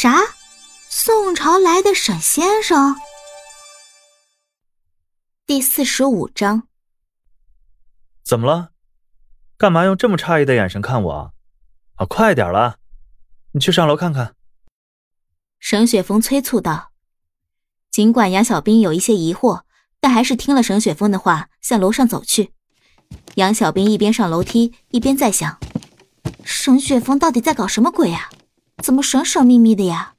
[0.00, 0.14] 啥？
[0.88, 2.94] 宋朝来的沈先生？
[5.44, 6.68] 第四十五章。
[8.22, 8.70] 怎么了？
[9.56, 11.32] 干嘛用这么诧异的眼神看我？
[11.96, 12.76] 啊，快点了，
[13.50, 14.36] 你去上楼看看。
[15.58, 16.92] 沈雪峰催促道。
[17.90, 19.62] 尽管杨小兵有一些疑惑，
[19.98, 22.52] 但还是听了沈雪峰的话，向楼上走去。
[23.34, 25.58] 杨小兵一边上楼梯，一边在想：
[26.44, 28.30] 沈雪峰到底在搞什么鬼啊？
[28.82, 30.14] 怎么神神秘秘的呀？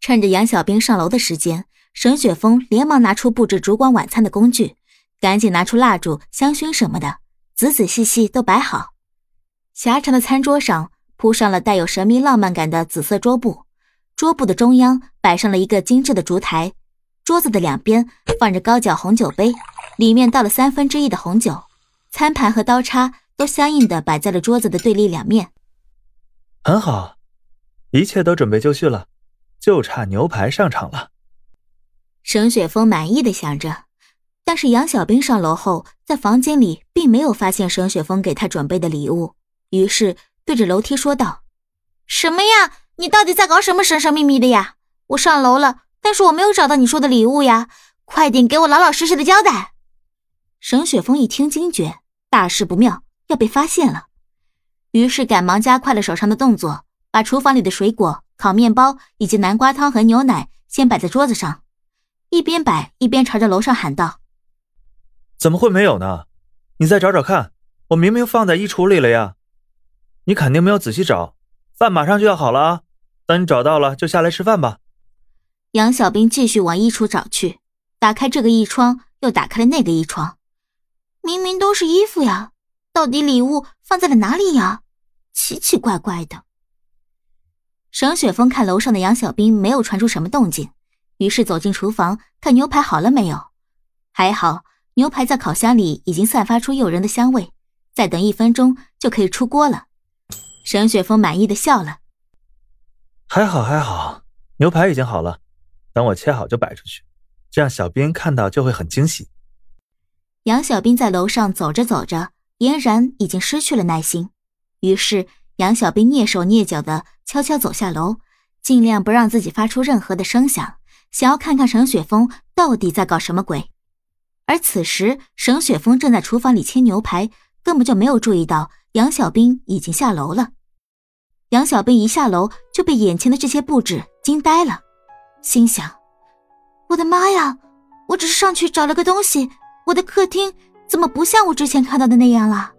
[0.00, 4.76] 趁着杨小兵上楼的时间，沈雪峰连忙拿出布置烛光晚餐的工具，
[5.20, 7.18] 赶紧拿出蜡烛、香薰什么的，
[7.54, 8.90] 仔仔细细都摆好。
[9.74, 13.64] 狭长的餐桌上铺上了带有神秘浪漫感的紫色桌布。
[14.14, 16.72] 桌布的中央摆上了一个精致的烛台，
[17.24, 19.52] 桌子的两边放着高脚红酒杯，
[19.98, 21.64] 里面倒了三分之一的红酒，
[22.10, 25.48] 餐盘和刀叉都相应的摆在了桌子的对立两面。
[26.64, 27.15] 很好，
[27.96, 29.06] 一切都准备就绪了，
[29.58, 31.10] 就差牛排上场了。
[32.22, 33.84] 沈雪峰满意的想着，
[34.44, 39.34] 但是杨小兵上楼后，在房间里并没有发现沈雪峰给他准备的礼物，
[39.70, 41.42] 于是对着楼梯说道
[42.06, 44.76] ：“什么呀？”你到底在搞什么神神秘秘的呀？
[45.08, 47.68] 我上楼了，但是我没有找到你说的礼物呀！
[48.06, 49.74] 快点给我老老实实的交代！
[50.60, 51.98] 沈雪峰一听惊觉，
[52.30, 54.06] 大事不妙，要被发现了，
[54.92, 56.85] 于是赶忙加快了手上的动作，
[57.16, 61.62] 把厨房里的水果、烤面包以及南瓜汤和牛奶先摆在桌子上，
[62.28, 64.20] 一边摆一边朝着楼上喊道
[65.40, 66.26] ：“怎么会没有呢？
[66.76, 67.52] 你再找找看，
[67.88, 69.36] 我明明放在衣橱里了呀！
[70.24, 71.36] 你肯定没有仔细找，
[71.74, 72.80] 饭马上就要好了啊！”
[73.24, 74.80] 等你找到了，就下来吃饭吧。
[75.70, 77.60] 杨小兵继续往衣橱找去，
[77.98, 80.36] 打开这个衣窗，又打开了那个衣窗，
[81.22, 82.52] 明明都是衣服呀，
[82.92, 84.82] 到底礼物放在了哪里呀？
[85.32, 86.42] 奇奇怪怪的。
[87.98, 90.68] 沈雪峰看楼上的杨小兵没有传出什么动静，
[91.16, 93.42] 于是走进厨房看牛排好了没有。
[94.12, 94.64] 还好，
[94.96, 97.54] 牛排在烤箱里已经散发出诱人的香味，
[97.94, 99.84] 再等一分钟就可以出锅了。
[100.62, 102.00] 沈雪峰满意的笑了。
[103.28, 104.24] 还好还好，
[104.58, 105.38] 牛排已经好了，
[105.94, 107.02] 等我切好就摆出去，
[107.50, 109.30] 这样小兵看到就会很惊喜。
[110.42, 114.28] 杨小兵在楼上走着走着，俨然已经失去了耐心，
[114.80, 115.26] 于是
[115.56, 118.16] 杨小兵蹑手蹑脚的悄悄走下楼，
[118.62, 120.76] 尽量不让自己发出任何的声响，
[121.10, 123.70] 想要看看沈雪峰到底在搞什么鬼。
[124.46, 127.28] 而此时，沈雪峰正在厨房里切牛排，
[127.64, 130.50] 根本就没有注意到杨小兵已经下楼了。
[131.48, 134.80] 杨小兵一下楼就被眼前的这些布置惊呆了，
[135.42, 135.90] 心想
[136.90, 137.58] ：“我的妈呀！
[138.08, 139.50] 我只是上去找了个东西，
[139.86, 140.52] 我的客厅
[140.88, 142.72] 怎么不像我之前看到的那样了？”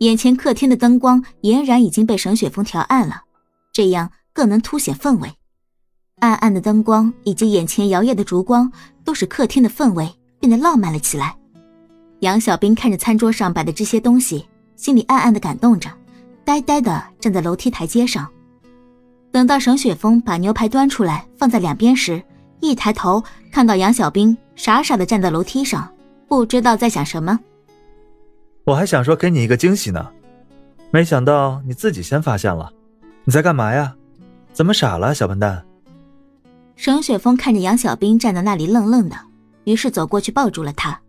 [0.00, 3.22] 眼前客厅的灯光俨然已经被沈雪峰调暗了，
[3.74, 5.30] 这样更能凸显氛围。
[6.20, 8.72] 暗暗的灯光以及眼前摇曳的烛光，
[9.04, 10.08] 都使客厅的氛围
[10.40, 11.36] 变得浪漫了起来。
[12.20, 15.90] 杨小兵看着餐桌上摆的这些东西，心里暗暗的感动着。
[16.44, 18.30] 呆呆的站在楼梯台阶上，
[19.32, 22.22] 等到沈雪峰把牛排端出来放在两边时，
[22.60, 25.90] 一抬头看到杨小兵傻傻的站在楼梯上，
[26.28, 27.40] 不知道在想什么。
[28.64, 30.10] 我还想说给你一个惊喜呢，
[30.90, 32.70] 没想到你自己先发现了。
[33.24, 33.94] 你在干嘛呀？
[34.52, 35.64] 怎么傻了，小笨蛋？
[36.76, 39.16] 沈雪峰看着杨小兵站在那里愣愣的，
[39.64, 41.00] 于是走过去抱住了他，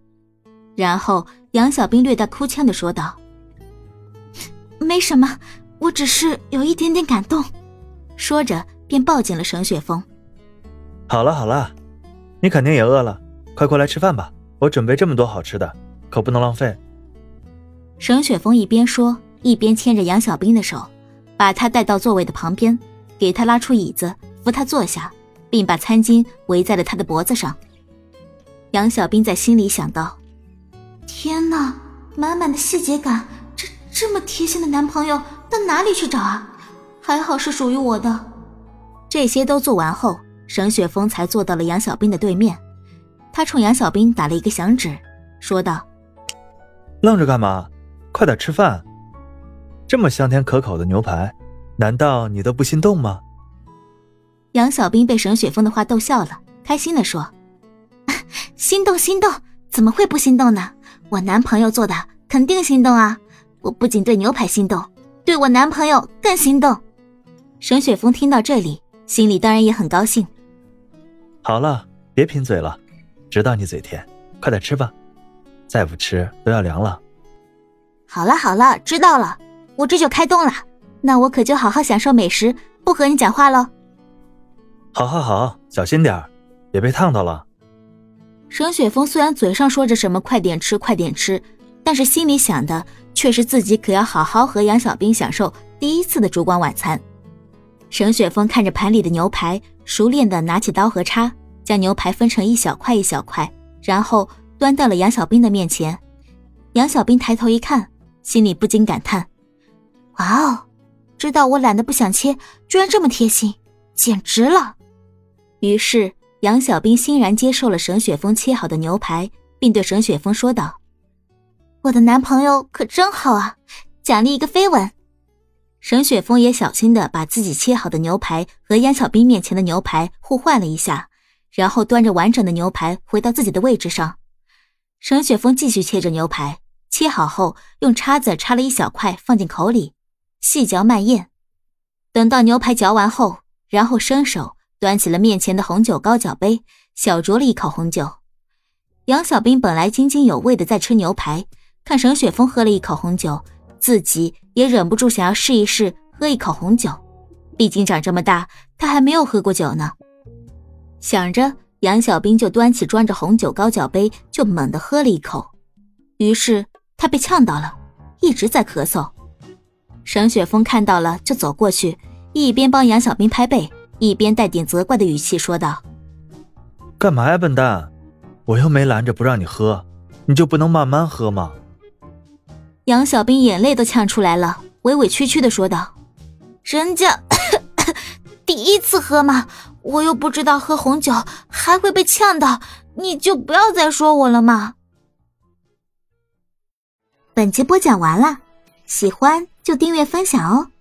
[0.75, 3.15] 然后杨小兵略带哭腔的说道。
[4.79, 5.37] 没什么，
[5.79, 7.43] 我只是有一点点感动。
[8.15, 10.01] 说着，便抱紧了沈雪峰。
[11.07, 11.71] 好了好了，
[12.39, 13.19] 你肯定也饿了，
[13.55, 14.31] 快过来吃饭吧。
[14.59, 15.71] 我准备这么多好吃的，
[16.09, 16.75] 可不能浪费。
[17.99, 20.85] 沈雪峰一边说，一边牵着杨小兵的手，
[21.37, 22.77] 把他带到座位的旁边，
[23.17, 24.13] 给他拉出椅子，
[24.43, 25.11] 扶他坐下，
[25.49, 27.55] 并把餐巾围在了他的脖子上。
[28.71, 30.17] 杨小兵在心里想到：
[31.07, 31.73] 天哪，
[32.15, 33.25] 满满的细节感。
[33.55, 35.17] 这这么贴心的男朋友
[35.49, 36.51] 到哪里去找啊？
[37.01, 38.31] 还好是属于我的。
[39.07, 42.57] 这些都做完后，沈雪峰才坐到了杨小兵的对面。
[43.31, 44.97] 他冲杨小兵打了一个响指，
[45.39, 45.85] 说道
[47.01, 47.67] ：“愣着干嘛？
[48.11, 48.83] 快点吃饭！
[49.87, 51.33] 这么香甜可口的牛排，
[51.77, 53.19] 难道你都不心动吗？”
[54.53, 57.29] 杨小兵被沈雪峰的话逗笑了，开心的说
[58.55, 59.31] ：“心动心动，
[59.69, 60.71] 怎么会不心动呢？
[61.09, 61.93] 我男朋友做的，
[62.27, 63.17] 肯定心动啊！”
[63.61, 64.83] 我不仅对牛排心动，
[65.25, 66.79] 对我男朋友更心动。
[67.59, 70.25] 沈雪峰听到这里，心里当然也很高兴。
[71.41, 72.79] 好了，别贫嘴了，
[73.29, 74.05] 知道你嘴甜，
[74.39, 74.93] 快点吃吧，
[75.67, 76.99] 再不吃都要凉了。
[78.07, 79.35] 好了好了，知道了，
[79.75, 80.51] 我这就开动了。
[81.01, 83.67] 那我可就好好享受美食，不和你讲话喽。
[84.93, 86.23] 好，好，好，小心点
[86.71, 87.45] 别被烫到了。
[88.49, 91.41] 沈雪峰虽然嘴上说着什么“快点吃，快点吃”，
[91.83, 96.99] 但是心里想的却是自己可要好好和杨小兵享受第一次的烛光晚餐。
[97.89, 101.31] 沈雪峰看着盘里的牛排，熟练的拿起刀和叉，
[101.63, 103.51] 将牛排分成一小块一小块，
[103.83, 104.27] 然后
[104.57, 105.97] 端到了杨小兵的面前。
[106.73, 107.87] 杨小兵抬头一看，
[108.23, 109.25] 心里不禁感叹
[110.17, 110.65] ：“哇哦，
[111.17, 113.55] 知道我懒得不想切，居然这么贴心，
[113.93, 114.75] 简直了！”
[115.61, 116.13] 于是。
[116.41, 120.79] 杨小兵欣然接受了沈雪峰切好的牛排，并对沈雪峰说道
[121.81, 123.55] ：“我的男朋友可真好啊，
[124.03, 124.91] 奖励一个飞吻。”
[125.81, 131.09] 沈雪峰也小心的把自己切好的牛排和杨小兵面前的牛排互换了一下，
[131.51, 134.17] 然后端着完整的牛排回到自己的位置上。
[134.99, 136.59] 沈雪峰继续切着牛排，
[136.91, 139.93] 切好后用叉子插了一小块放进口里，
[140.45, 141.29] 细嚼慢咽。
[142.13, 144.55] 等到牛排嚼完后，然后伸手。
[144.77, 146.61] 端起了面前的红酒高脚杯，
[146.93, 148.07] 小酌了一口红酒。
[149.05, 151.43] 杨小兵本来津津有味的在吃牛排，
[151.83, 153.43] 看沈雪峰喝了一口红酒，
[153.79, 156.91] 自己也忍不住想要试一试喝一口红酒。
[157.57, 159.91] 毕竟长这么大，他还没有喝过酒呢。
[160.99, 165.49] 想着，杨小兵就端起装着红酒高脚杯，就猛地喝了一口。
[166.17, 166.63] 于是
[166.97, 167.73] 他被呛到了，
[168.21, 169.09] 一直在咳嗽。
[170.05, 171.97] 沈雪峰看到了，就走过去，
[172.31, 173.69] 一边帮杨小兵拍背。
[173.97, 175.81] 一边带点责怪的语气说道
[176.99, 177.89] ：“干嘛呀，笨蛋！
[178.43, 179.85] 我又没拦着不让你喝，
[180.25, 181.53] 你就不能慢慢喝吗？”
[182.85, 185.95] 杨小兵眼泪都呛出来了，委委屈屈的说道
[186.61, 187.21] ：“人家
[188.45, 189.47] 第一次喝嘛，
[189.81, 191.13] 我又不知道喝红酒
[191.47, 192.59] 还会被呛到，
[192.95, 194.73] 你就不要再说我了嘛。”
[197.33, 198.39] 本集播讲完了，
[198.85, 200.74] 喜欢就订阅分享哦。